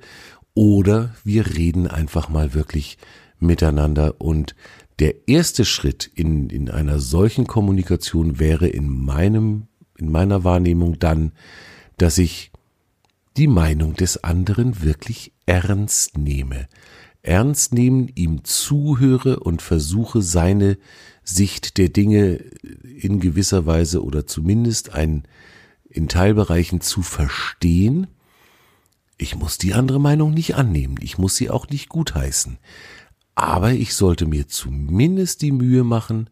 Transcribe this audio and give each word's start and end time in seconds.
Oder 0.56 1.14
wir 1.24 1.56
reden 1.56 1.88
einfach 1.88 2.30
mal 2.30 2.54
wirklich 2.54 2.98
miteinander 3.40 4.16
und 4.20 4.56
der 5.00 5.28
erste 5.28 5.66
Schritt 5.66 6.10
in, 6.16 6.50
in 6.50 6.70
einer 6.70 7.00
solchen 7.00 7.48
Kommunikation 7.48 8.40
wäre 8.40 8.68
in 8.68 8.88
meinem, 8.88 9.68
in 9.98 10.10
meiner 10.10 10.46
Wahrnehmung 10.46 11.00
dann, 11.00 11.34
dass 11.98 12.18
ich 12.18 12.52
die 13.36 13.48
Meinung 13.48 13.96
des 13.96 14.24
anderen 14.24 14.82
wirklich 14.82 15.34
ernst 15.46 16.18
nehme. 16.18 16.68
Ernst 17.26 17.74
nehmen, 17.74 18.12
ihm 18.16 18.44
zuhöre 18.44 19.40
und 19.40 19.62
versuche 19.62 20.22
seine 20.22 20.78
Sicht 21.24 21.78
der 21.78 21.90
Dinge 21.90 22.36
in 22.84 23.20
gewisser 23.20 23.66
Weise 23.66 24.04
oder 24.04 24.28
zumindest 24.28 24.94
ein, 24.94 25.24
in 25.90 26.08
Teilbereichen 26.08 26.82
zu 26.82 27.02
verstehen. 27.02 28.08
Ich 29.18 29.36
muss 29.36 29.58
die 29.58 29.74
andere 29.74 30.00
Meinung 30.00 30.34
nicht 30.34 30.56
annehmen, 30.56 30.98
ich 31.02 31.18
muss 31.18 31.36
sie 31.36 31.50
auch 31.50 31.68
nicht 31.70 31.90
gutheißen, 31.90 32.60
aber 33.34 33.72
ich 33.72 33.96
sollte 33.96 34.28
mir 34.28 34.48
zumindest 34.48 35.42
die 35.42 35.52
Mühe 35.52 35.84
machen, 35.84 36.30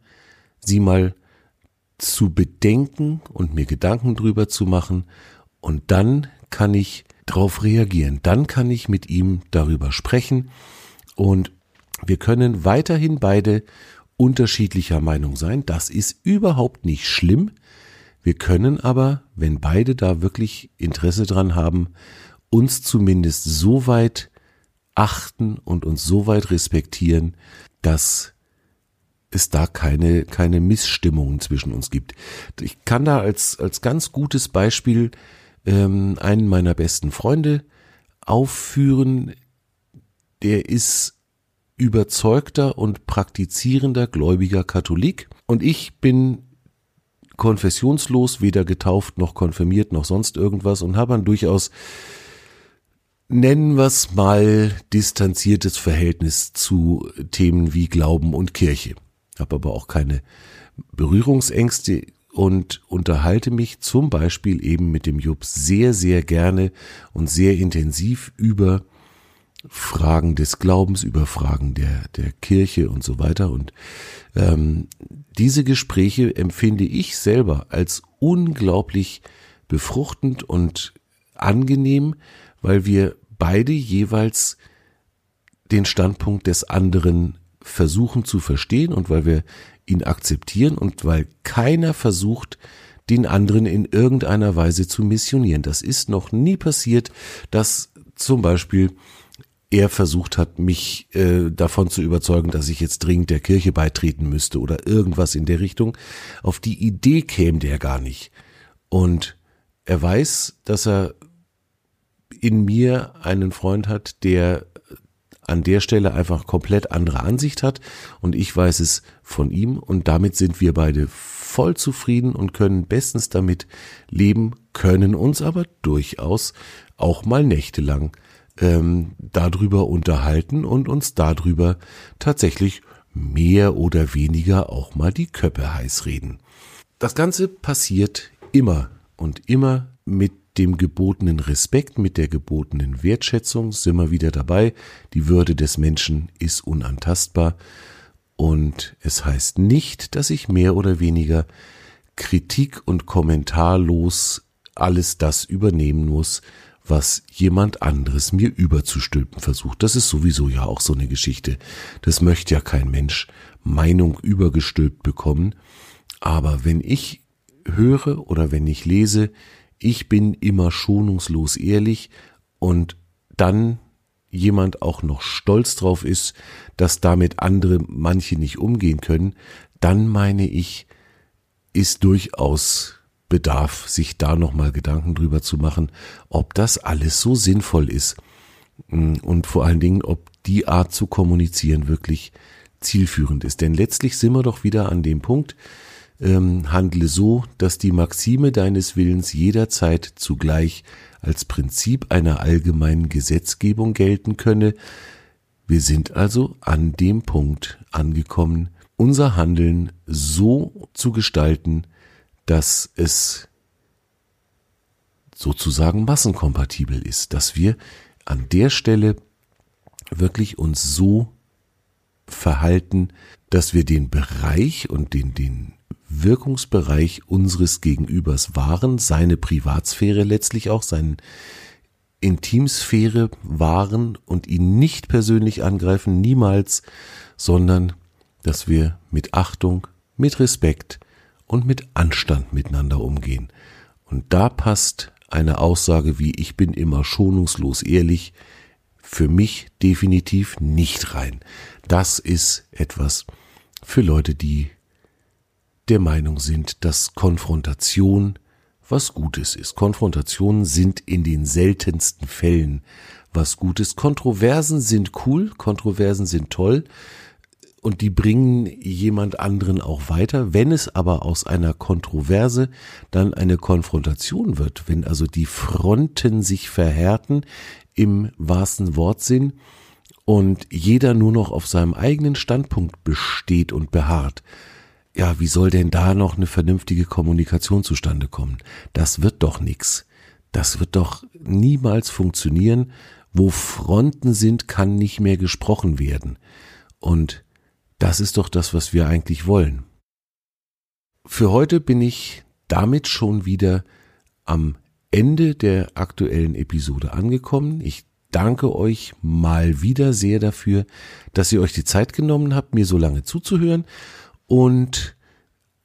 sie 0.60 0.80
mal 0.80 1.16
zu 1.98 2.34
bedenken 2.34 3.22
und 3.32 3.56
mir 3.56 3.66
Gedanken 3.66 4.16
drüber 4.16 4.48
zu 4.48 4.66
machen, 4.66 5.06
und 5.60 5.84
dann 5.88 6.28
kann 6.50 6.74
ich 6.74 7.06
darauf 7.26 7.64
reagieren, 7.64 8.20
dann 8.22 8.48
kann 8.48 8.70
ich 8.70 8.90
mit 8.90 9.10
ihm 9.10 9.42
darüber 9.50 9.94
sprechen 9.94 10.50
und 11.16 11.52
wir 12.06 12.18
können 12.18 12.66
weiterhin 12.66 13.20
beide 13.20 13.64
unterschiedlicher 14.18 15.02
Meinung 15.02 15.36
sein. 15.36 15.66
Das 15.66 15.90
ist 15.90 16.20
überhaupt 16.24 16.86
nicht 16.86 17.08
schlimm. 17.08 17.52
Wir 18.22 18.36
können 18.36 18.80
aber, 18.80 19.24
wenn 19.36 19.60
beide 19.60 19.96
da 19.96 20.22
wirklich 20.22 20.70
Interesse 20.78 21.26
dran 21.26 21.56
haben, 21.56 21.90
uns 22.50 22.82
zumindest 22.82 23.44
so 23.44 23.88
weit 23.88 24.32
achten 24.96 25.58
und 25.58 25.86
uns 25.86 26.04
so 26.06 26.28
weit 26.28 26.52
respektieren, 26.52 27.36
dass 27.82 28.34
es 29.32 29.50
da 29.50 29.66
keine, 29.68 30.26
keine 30.26 30.60
Missstimmungen 30.60 31.40
zwischen 31.40 31.74
uns 31.74 31.90
gibt. 31.90 32.14
Ich 32.62 32.86
kann 32.86 33.04
da 33.04 33.20
als, 33.20 33.60
als 33.60 33.82
ganz 33.82 34.12
gutes 34.12 34.48
Beispiel 34.48 35.12
ähm, 35.66 36.18
einen 36.20 36.48
meiner 36.48 36.76
besten 36.76 37.12
Freunde 37.12 37.64
aufführen. 38.22 39.34
Der 40.44 40.70
ist 40.70 41.14
überzeugter 41.78 42.78
und 42.78 43.08
praktizierender 43.08 44.08
gläubiger 44.08 44.64
Katholik 44.64 45.30
und 45.48 45.64
ich 45.64 46.00
bin 46.00 46.44
konfessionslos, 47.38 48.42
weder 48.42 48.64
getauft 48.64 49.18
noch 49.18 49.34
konfirmiert 49.34 49.92
noch 49.92 50.06
sonst 50.06 50.38
irgendwas 50.38 50.82
und 50.82 50.96
habe 50.96 51.14
dann 51.14 51.26
durchaus 51.26 51.72
nennen 53.28 53.76
wir 53.76 53.86
es 53.86 54.14
mal 54.14 54.76
distanziertes 54.94 55.78
Verhältnis 55.78 56.54
zu 56.54 57.10
Themen 57.32 57.74
wie 57.74 57.88
Glauben 57.88 58.36
und 58.36 58.54
Kirche. 58.54 58.96
Habe 59.40 59.56
aber 59.56 59.72
auch 59.72 59.88
keine 59.88 60.22
Berührungsängste 60.92 62.04
und 62.32 62.82
unterhalte 62.88 63.50
mich 63.50 63.80
zum 63.80 64.10
Beispiel 64.10 64.64
eben 64.64 64.92
mit 64.92 65.06
dem 65.06 65.20
Jupp 65.20 65.46
sehr, 65.46 65.94
sehr 65.94 66.22
gerne 66.24 66.72
und 67.14 67.30
sehr 67.30 67.56
intensiv 67.58 68.34
über 68.38 68.84
Fragen 69.68 70.36
des 70.36 70.60
Glaubens, 70.60 71.04
über 71.04 71.26
Fragen 71.26 71.74
der, 71.74 72.04
der 72.16 72.32
Kirche 72.34 72.90
und 72.90 73.04
so 73.04 73.20
weiter. 73.20 73.50
Und 73.50 73.72
ähm, 74.36 74.88
diese 75.38 75.64
Gespräche 75.64 76.36
empfinde 76.36 76.84
ich 76.84 77.18
selber 77.18 77.68
als 77.70 78.02
unglaublich 78.20 79.22
befruchtend 79.68 80.44
und 80.44 80.94
angenehm, 81.36 82.16
weil 82.62 82.86
wir 82.86 83.16
beide 83.38 83.72
jeweils 83.72 84.58
den 85.72 85.86
Standpunkt 85.86 86.48
des 86.48 86.64
anderen 86.66 87.38
versuchen 87.62 88.26
zu 88.26 88.40
verstehen 88.40 88.94
und 88.94 89.10
weil 89.10 89.26
wir 89.26 89.44
ihn 89.86 90.04
akzeptieren 90.04 90.78
und 90.78 91.06
weil 91.06 91.28
keiner 91.44 91.94
versucht, 91.94 92.58
den 93.10 93.26
anderen 93.26 93.66
in 93.66 93.86
irgendeiner 93.86 94.56
Weise 94.56 94.88
zu 94.88 95.04
missionieren. 95.04 95.62
Das 95.62 95.82
ist 95.82 96.10
noch 96.10 96.32
nie 96.32 96.58
passiert, 96.58 97.12
dass 97.52 97.92
zum 98.16 98.42
Beispiel 98.42 98.92
er 99.74 99.90
versucht 99.90 100.38
hat, 100.38 100.60
mich 100.60 101.08
äh, 101.16 101.50
davon 101.50 101.90
zu 101.90 102.04
überzeugen, 102.04 102.52
dass 102.52 102.70
ich 102.70 102.80
jetzt 102.80 103.00
dringend 103.00 103.32
der 103.32 103.40
Kirche 103.40 103.72
beitreten 103.72 104.30
müsste 104.30 104.60
oder 104.60 104.86
irgendwas 104.86 105.34
in 105.34 105.46
der 105.46 105.60
Richtung. 105.60 105.98
Auf 106.44 106.60
die 106.60 106.86
Idee 106.86 107.24
käme 107.24 107.58
der 107.58 107.80
gar 107.80 108.00
nicht. 108.00 108.32
Und 108.90 109.36
er 109.86 110.00
weiß, 110.00 110.60
dass 110.64 110.86
er 110.86 111.16
in 112.40 112.66
mir 112.66 113.16
einen 113.24 113.52
Freund 113.52 113.88
hat, 113.88 114.24
der 114.24 114.68
an 115.42 115.64
der 115.64 115.80
Stelle 115.80 116.14
einfach 116.14 116.46
komplett 116.46 116.92
andere 116.92 117.22
Ansicht 117.22 117.64
hat 117.64 117.82
und 118.22 118.36
ich 118.36 118.56
weiß 118.56 118.80
es 118.80 119.02
von 119.24 119.50
ihm 119.50 119.78
und 119.78 120.08
damit 120.08 120.36
sind 120.36 120.62
wir 120.62 120.74
beide 120.74 121.08
voll 121.08 121.76
zufrieden 121.76 122.34
und 122.34 122.54
können 122.54 122.86
bestens 122.86 123.30
damit 123.30 123.68
leben, 124.10 124.52
können 124.72 125.16
uns 125.16 125.42
aber 125.42 125.66
durchaus 125.82 126.54
auch 126.96 127.26
mal 127.26 127.44
nächtelang 127.44 128.16
ähm, 128.60 129.14
darüber 129.20 129.88
unterhalten 129.88 130.66
und 130.66 130.88
uns 130.88 131.14
darüber 131.14 131.78
tatsächlich 132.20 132.82
mehr 133.14 133.76
oder 133.76 134.14
weniger 134.14 134.70
auch 134.70 134.96
mal 134.96 135.12
die 135.12 135.28
Köppe 135.28 135.74
heiß 135.74 136.06
reden. 136.06 136.40
Das 137.00 137.16
Ganze 137.16 137.48
passiert 137.48 138.32
immer 138.52 138.90
und 139.18 139.42
immer 139.48 139.90
mit 140.06 140.34
dem 140.58 140.78
gebotenen 140.78 141.40
Respekt, 141.40 141.98
mit 141.98 142.18
der 142.18 142.28
gebotenen 142.28 143.02
Wertschätzung 143.04 143.72
sind 143.72 143.96
wir 143.96 144.12
wieder 144.12 144.32
dabei. 144.32 144.74
Die 145.14 145.28
Würde 145.28 145.56
des 145.56 145.78
Menschen 145.78 146.32
ist 146.40 146.62
unantastbar. 146.62 147.56
Und 148.36 148.96
es 149.00 149.26
heißt 149.26 149.60
nicht, 149.60 150.16
dass 150.16 150.30
ich 150.30 150.48
mehr 150.48 150.76
oder 150.76 151.00
weniger 151.00 151.46
Kritik 152.16 152.82
und 152.86 153.06
kommentarlos 153.06 154.48
alles 154.76 155.18
das 155.18 155.44
übernehmen 155.44 156.06
muss, 156.08 156.42
was 156.86 157.24
jemand 157.32 157.82
anderes 157.82 158.34
mir 158.34 158.50
überzustülpen 158.50 159.40
versucht. 159.40 159.84
Das 159.84 159.96
ist 159.96 160.10
sowieso 160.10 160.50
ja 160.50 160.64
auch 160.64 160.82
so 160.82 160.94
eine 160.94 161.08
Geschichte. 161.08 161.58
Das 162.02 162.22
möchte 162.22 162.54
ja 162.54 162.62
kein 162.62 162.92
Mensch 162.92 163.28
Meinung 163.64 164.20
übergestülpt 164.22 165.04
bekommen. 165.04 165.56
Aber 166.20 166.66
wenn 166.66 166.82
ich 166.82 167.22
höre 167.66 168.30
oder 168.30 168.52
wenn 168.52 168.68
ich 168.68 168.86
lese, 168.86 169.32
ich 169.80 170.10
bin 170.10 170.34
immer 170.34 170.72
schonungslos 170.72 171.58
ehrlich 171.58 172.10
und 172.60 172.98
dann 173.36 173.80
jemand 174.30 174.82
auch 174.82 175.04
noch 175.04 175.22
stolz 175.22 175.76
drauf 175.76 176.04
ist, 176.04 176.34
dass 176.76 177.00
damit 177.00 177.40
andere 177.40 177.80
manche 177.88 178.38
nicht 178.38 178.58
umgehen 178.58 179.00
können, 179.00 179.36
dann 179.80 180.08
meine 180.08 180.48
ich, 180.48 180.88
ist 181.74 182.04
durchaus 182.04 183.00
Bedarf, 183.34 183.88
sich 183.90 184.20
da 184.20 184.36
nochmal 184.36 184.72
Gedanken 184.72 185.16
drüber 185.16 185.42
zu 185.42 185.58
machen, 185.58 185.92
ob 186.30 186.54
das 186.54 186.78
alles 186.78 187.20
so 187.20 187.34
sinnvoll 187.34 187.90
ist 187.90 188.16
und 188.92 189.48
vor 189.48 189.66
allen 189.66 189.80
Dingen, 189.80 190.04
ob 190.04 190.30
die 190.44 190.68
Art 190.68 190.94
zu 190.94 191.08
kommunizieren 191.08 191.88
wirklich 191.88 192.32
zielführend 192.80 193.44
ist. 193.44 193.62
Denn 193.62 193.74
letztlich 193.74 194.20
sind 194.20 194.34
wir 194.34 194.44
doch 194.44 194.64
wieder 194.64 194.92
an 194.92 195.02
dem 195.02 195.22
Punkt, 195.22 195.56
ähm, 196.22 196.72
handle 196.72 197.08
so, 197.08 197.44
dass 197.58 197.80
die 197.80 197.92
Maxime 197.92 198.52
deines 198.52 198.96
Willens 198.96 199.34
jederzeit 199.34 200.06
zugleich 200.14 200.84
als 201.20 201.44
Prinzip 201.44 202.06
einer 202.10 202.40
allgemeinen 202.40 203.10
Gesetzgebung 203.10 203.96
gelten 203.96 204.38
könne. 204.38 204.76
Wir 205.66 205.82
sind 205.82 206.16
also 206.16 206.56
an 206.62 206.92
dem 206.92 207.24
Punkt 207.24 207.84
angekommen, 207.90 208.70
unser 208.96 209.36
Handeln 209.36 209.92
so 210.06 210.88
zu 210.94 211.12
gestalten, 211.12 211.88
dass 212.46 212.90
es 212.96 213.48
sozusagen 215.36 216.06
massenkompatibel 216.06 217.02
ist, 217.06 217.34
dass 217.34 217.56
wir 217.56 217.78
an 218.26 218.48
der 218.50 218.70
Stelle 218.70 219.16
wirklich 220.12 220.58
uns 220.58 220.96
so 220.96 221.32
verhalten, 222.28 223.10
dass 223.50 223.74
wir 223.74 223.86
den 223.86 224.10
Bereich 224.10 224.90
und 224.90 225.14
den, 225.14 225.34
den 225.34 225.74
Wirkungsbereich 226.10 227.22
unseres 227.28 227.82
Gegenübers 227.82 228.56
wahren, 228.56 228.98
seine 228.98 229.38
Privatsphäre 229.38 230.24
letztlich 230.24 230.70
auch, 230.70 230.84
seine 230.84 231.18
Intimsphäre 232.20 233.30
wahren 233.42 234.18
und 234.26 234.48
ihn 234.48 234.80
nicht 234.80 235.08
persönlich 235.10 235.64
angreifen, 235.64 236.22
niemals, 236.22 236.84
sondern 237.36 237.94
dass 238.44 238.68
wir 238.68 238.98
mit 239.12 239.34
Achtung, 239.34 239.88
mit 240.16 240.40
Respekt 240.40 241.00
und 241.48 241.66
mit 241.66 241.88
Anstand 241.94 242.54
miteinander 242.54 243.00
umgehen. 243.00 243.52
Und 244.06 244.26
da 244.34 244.50
passt 244.50 245.12
eine 245.28 245.58
Aussage 245.58 246.20
wie 246.20 246.32
ich 246.36 246.56
bin 246.56 246.74
immer 246.74 247.04
schonungslos 247.04 247.82
ehrlich 247.82 248.34
für 248.98 249.28
mich 249.28 249.68
definitiv 249.82 250.60
nicht 250.60 251.14
rein. 251.14 251.40
Das 251.88 252.20
ist 252.20 252.68
etwas 252.72 253.26
für 253.84 254.02
Leute, 254.02 254.36
die 254.36 254.70
der 255.90 256.00
Meinung 256.00 256.40
sind, 256.40 256.84
dass 256.86 257.14
Konfrontation 257.14 258.40
was 258.88 259.14
Gutes 259.14 259.56
ist. 259.56 259.76
Konfrontationen 259.76 260.66
sind 260.66 261.02
in 261.02 261.24
den 261.24 261.46
seltensten 261.46 262.28
Fällen 262.28 262.82
was 263.34 263.58
Gutes. 263.58 263.96
Kontroversen 263.96 264.82
sind 264.82 265.12
cool, 265.26 265.50
Kontroversen 265.58 266.26
sind 266.26 266.50
toll 266.50 266.84
und 267.84 268.00
die 268.00 268.10
bringen 268.10 268.66
jemand 268.66 269.42
anderen 269.42 269.82
auch 269.82 270.10
weiter. 270.10 270.54
Wenn 270.54 270.72
es 270.72 270.96
aber 270.96 271.26
aus 271.26 271.46
einer 271.46 271.74
Kontroverse 271.74 272.70
dann 273.12 273.34
eine 273.34 273.58
Konfrontation 273.58 274.58
wird, 274.58 274.88
wenn 274.88 275.04
also 275.04 275.26
die 275.28 275.46
Fronten 275.46 276.44
sich 276.44 276.70
verhärten 276.70 277.42
im 277.94 278.32
wahrsten 278.38 278.96
Wortsinn 278.96 279.54
und 280.24 280.66
jeder 280.72 281.14
nur 281.14 281.34
noch 281.34 281.52
auf 281.52 281.68
seinem 281.68 281.94
eigenen 281.94 282.36
Standpunkt 282.36 283.04
besteht 283.04 283.74
und 283.74 283.92
beharrt, 283.92 284.44
ja, 285.14 285.40
wie 285.42 285.48
soll 285.48 285.70
denn 285.70 285.92
da 285.92 286.16
noch 286.16 286.38
eine 286.38 286.48
vernünftige 286.48 287.04
Kommunikation 287.04 287.84
zustande 287.84 288.30
kommen? 288.30 288.60
Das 288.94 289.22
wird 289.22 289.44
doch 289.44 289.60
nix. 289.60 290.06
Das 290.54 290.80
wird 290.80 290.96
doch 290.96 291.26
niemals 291.38 292.10
funktionieren. 292.10 292.94
Wo 293.34 293.50
Fronten 293.50 294.34
sind, 294.34 294.70
kann 294.70 294.96
nicht 294.96 295.20
mehr 295.20 295.36
gesprochen 295.38 296.00
werden. 296.00 296.40
Und 297.00 297.43
das 298.04 298.20
ist 298.20 298.36
doch 298.36 298.50
das, 298.50 298.74
was 298.74 298.92
wir 298.92 299.08
eigentlich 299.08 299.48
wollen. 299.48 299.86
Für 301.26 301.52
heute 301.52 301.80
bin 301.80 302.02
ich 302.02 302.44
damit 302.68 303.08
schon 303.08 303.46
wieder 303.46 303.86
am 304.44 304.76
Ende 305.10 305.56
der 305.56 305.90
aktuellen 305.96 306.54
Episode 306.56 307.14
angekommen. 307.14 307.80
Ich 307.80 308.04
danke 308.30 308.76
euch 308.76 309.14
mal 309.22 309.82
wieder 309.82 310.12
sehr 310.12 310.40
dafür, 310.40 310.86
dass 311.32 311.54
ihr 311.54 311.62
euch 311.62 311.72
die 311.72 311.86
Zeit 311.86 312.12
genommen 312.12 312.54
habt, 312.54 312.76
mir 312.76 312.86
so 312.86 312.98
lange 312.98 313.24
zuzuhören. 313.24 313.86
Und 314.48 315.16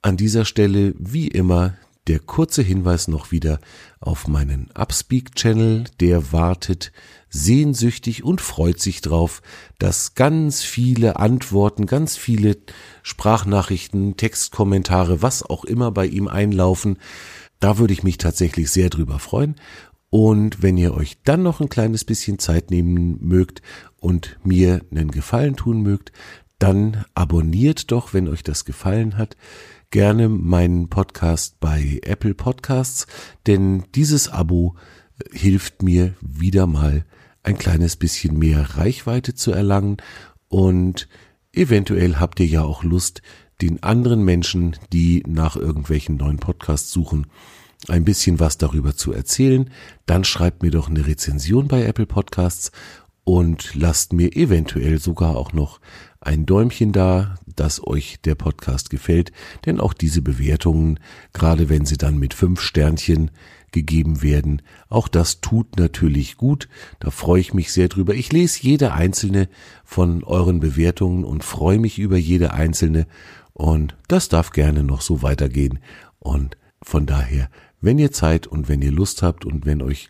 an 0.01 0.17
dieser 0.17 0.43
Stelle, 0.43 0.95
wie 0.97 1.29
immer, 1.29 1.75
der 2.09 2.19
kurze 2.19 2.63
Hinweis 2.63 3.07
noch 3.07 3.31
wieder 3.31 3.59
auf 3.99 4.27
meinen 4.27 4.71
Upspeak-Channel, 4.73 5.83
der 5.99 6.33
wartet 6.33 6.91
sehnsüchtig 7.29 8.23
und 8.23 8.41
freut 8.41 8.79
sich 8.79 9.01
drauf, 9.01 9.43
dass 9.77 10.15
ganz 10.15 10.63
viele 10.63 11.17
Antworten, 11.17 11.85
ganz 11.85 12.17
viele 12.17 12.57
Sprachnachrichten, 13.03 14.17
Textkommentare, 14.17 15.21
was 15.21 15.43
auch 15.43 15.63
immer 15.65 15.91
bei 15.91 16.07
ihm 16.07 16.27
einlaufen. 16.27 16.97
Da 17.59 17.77
würde 17.77 17.93
ich 17.93 18.01
mich 18.01 18.17
tatsächlich 18.17 18.71
sehr 18.71 18.89
drüber 18.89 19.19
freuen. 19.19 19.55
Und 20.09 20.63
wenn 20.63 20.77
ihr 20.77 20.95
euch 20.95 21.19
dann 21.23 21.43
noch 21.43 21.61
ein 21.61 21.69
kleines 21.69 22.03
bisschen 22.05 22.39
Zeit 22.39 22.71
nehmen 22.71 23.19
mögt 23.21 23.61
und 23.97 24.39
mir 24.43 24.81
einen 24.89 25.11
Gefallen 25.11 25.55
tun 25.55 25.83
mögt, 25.83 26.11
dann 26.57 27.05
abonniert 27.13 27.91
doch, 27.91 28.13
wenn 28.13 28.27
euch 28.27 28.43
das 28.43 28.65
gefallen 28.65 29.17
hat, 29.17 29.37
gerne 29.91 30.29
meinen 30.29 30.89
Podcast 30.89 31.59
bei 31.59 31.99
Apple 32.03 32.35
Podcasts, 32.35 33.07
denn 33.47 33.83
dieses 33.95 34.29
Abo 34.29 34.75
äh, 35.19 35.37
hilft 35.37 35.81
mir 35.81 36.13
wieder 36.21 36.67
mal 36.67 37.05
ein 37.43 37.57
kleines 37.57 37.95
bisschen 37.95 38.37
mehr 38.37 38.77
Reichweite 38.77 39.33
zu 39.33 39.51
erlangen. 39.51 39.97
Und 40.47 41.07
eventuell 41.53 42.15
habt 42.17 42.39
ihr 42.39 42.45
ja 42.45 42.63
auch 42.63 42.83
Lust, 42.83 43.21
den 43.61 43.83
anderen 43.83 44.23
Menschen, 44.23 44.77
die 44.93 45.23
nach 45.27 45.55
irgendwelchen 45.55 46.17
neuen 46.17 46.37
Podcasts 46.37 46.91
suchen, 46.91 47.27
ein 47.87 48.05
bisschen 48.05 48.39
was 48.39 48.57
darüber 48.57 48.95
zu 48.95 49.13
erzählen, 49.13 49.69
dann 50.05 50.23
schreibt 50.23 50.63
mir 50.63 50.71
doch 50.71 50.89
eine 50.89 51.07
Rezension 51.07 51.67
bei 51.67 51.83
Apple 51.83 52.05
Podcasts 52.05 52.71
und 53.29 53.75
lasst 53.75 54.11
mir 54.11 54.35
eventuell 54.35 54.97
sogar 54.97 55.37
auch 55.37 55.53
noch 55.53 55.79
ein 56.19 56.47
Däumchen 56.47 56.91
da, 56.91 57.35
dass 57.45 57.85
euch 57.85 58.19
der 58.25 58.33
Podcast 58.33 58.89
gefällt, 58.89 59.31
denn 59.67 59.79
auch 59.79 59.93
diese 59.93 60.23
Bewertungen, 60.23 60.99
gerade 61.31 61.69
wenn 61.69 61.85
sie 61.85 61.97
dann 61.97 62.17
mit 62.17 62.33
fünf 62.33 62.59
Sternchen 62.59 63.29
gegeben 63.71 64.23
werden, 64.23 64.63
auch 64.87 65.07
das 65.07 65.41
tut 65.41 65.77
natürlich 65.77 66.37
gut, 66.37 66.69
da 66.99 67.11
freue 67.11 67.39
ich 67.39 67.53
mich 67.53 67.71
sehr 67.71 67.87
drüber. 67.87 68.15
Ich 68.15 68.31
lese 68.31 68.63
jede 68.63 68.93
einzelne 68.93 69.47
von 69.85 70.23
euren 70.23 70.59
Bewertungen 70.59 71.23
und 71.23 71.43
freue 71.43 71.77
mich 71.77 71.99
über 71.99 72.17
jede 72.17 72.53
einzelne. 72.53 73.05
Und 73.53 73.95
das 74.07 74.29
darf 74.29 74.49
gerne 74.49 74.81
noch 74.81 75.01
so 75.01 75.21
weitergehen. 75.21 75.77
Und 76.17 76.57
von 76.81 77.05
daher, 77.05 77.51
wenn 77.79 77.99
ihr 77.99 78.11
Zeit 78.11 78.47
und 78.47 78.69
wenn 78.69 78.81
ihr 78.81 78.91
Lust 78.91 79.21
habt 79.21 79.45
und 79.45 79.67
wenn 79.67 79.83
euch 79.83 80.09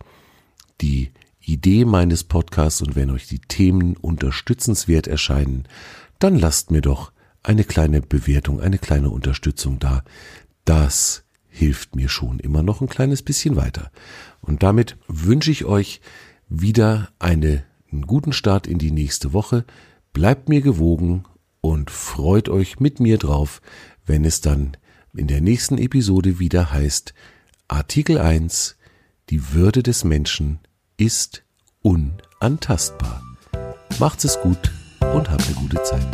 die 0.80 1.12
Idee 1.54 1.86
meines 1.86 2.24
Podcasts 2.24 2.82
und 2.82 2.96
wenn 2.96 3.10
euch 3.10 3.28
die 3.28 3.40
Themen 3.40 3.98
unterstützenswert 3.98 5.08
erscheinen, 5.08 5.68
dann 6.20 6.38
lasst 6.38 6.70
mir 6.70 6.82
doch 6.82 7.12
eine 7.42 7.64
kleine 7.64 8.02
Bewertung, 8.02 8.60
eine 8.62 8.78
kleine 8.78 9.10
Unterstützung 9.10 9.80
da. 9.80 10.04
Das 10.66 11.24
hilft 11.48 11.96
mir 11.96 12.08
schon 12.08 12.40
immer 12.40 12.62
noch 12.62 12.82
ein 12.82 12.90
kleines 12.90 13.24
bisschen 13.24 13.56
weiter. 13.56 13.92
Und 14.42 14.62
damit 14.62 14.98
wünsche 15.08 15.50
ich 15.50 15.66
euch 15.66 16.02
wieder 16.48 17.10
eine, 17.18 17.64
einen 17.92 18.06
guten 18.06 18.34
Start 18.34 18.68
in 18.68 18.78
die 18.78 18.92
nächste 18.92 19.34
Woche. 19.34 19.66
Bleibt 20.14 20.50
mir 20.50 20.62
gewogen 20.62 21.26
und 21.62 21.90
freut 21.90 22.50
euch 22.50 22.80
mit 22.80 23.00
mir 23.00 23.18
drauf, 23.18 23.62
wenn 24.06 24.24
es 24.24 24.42
dann 24.42 24.78
in 25.16 25.28
der 25.28 25.42
nächsten 25.42 25.78
Episode 25.78 26.38
wieder 26.40 26.72
heißt 26.72 27.14
Artikel 27.68 28.20
1 28.20 28.78
Die 29.30 29.54
Würde 29.54 29.82
des 29.82 30.04
Menschen 30.04 30.60
ist 31.00 31.44
unantastbar. 31.82 33.24
Macht's 34.00 34.26
es 34.26 34.38
gut 34.42 34.70
und 35.14 35.30
habt 35.30 35.46
eine 35.48 35.56
gute 35.56 35.82
Zeit. 35.84 36.06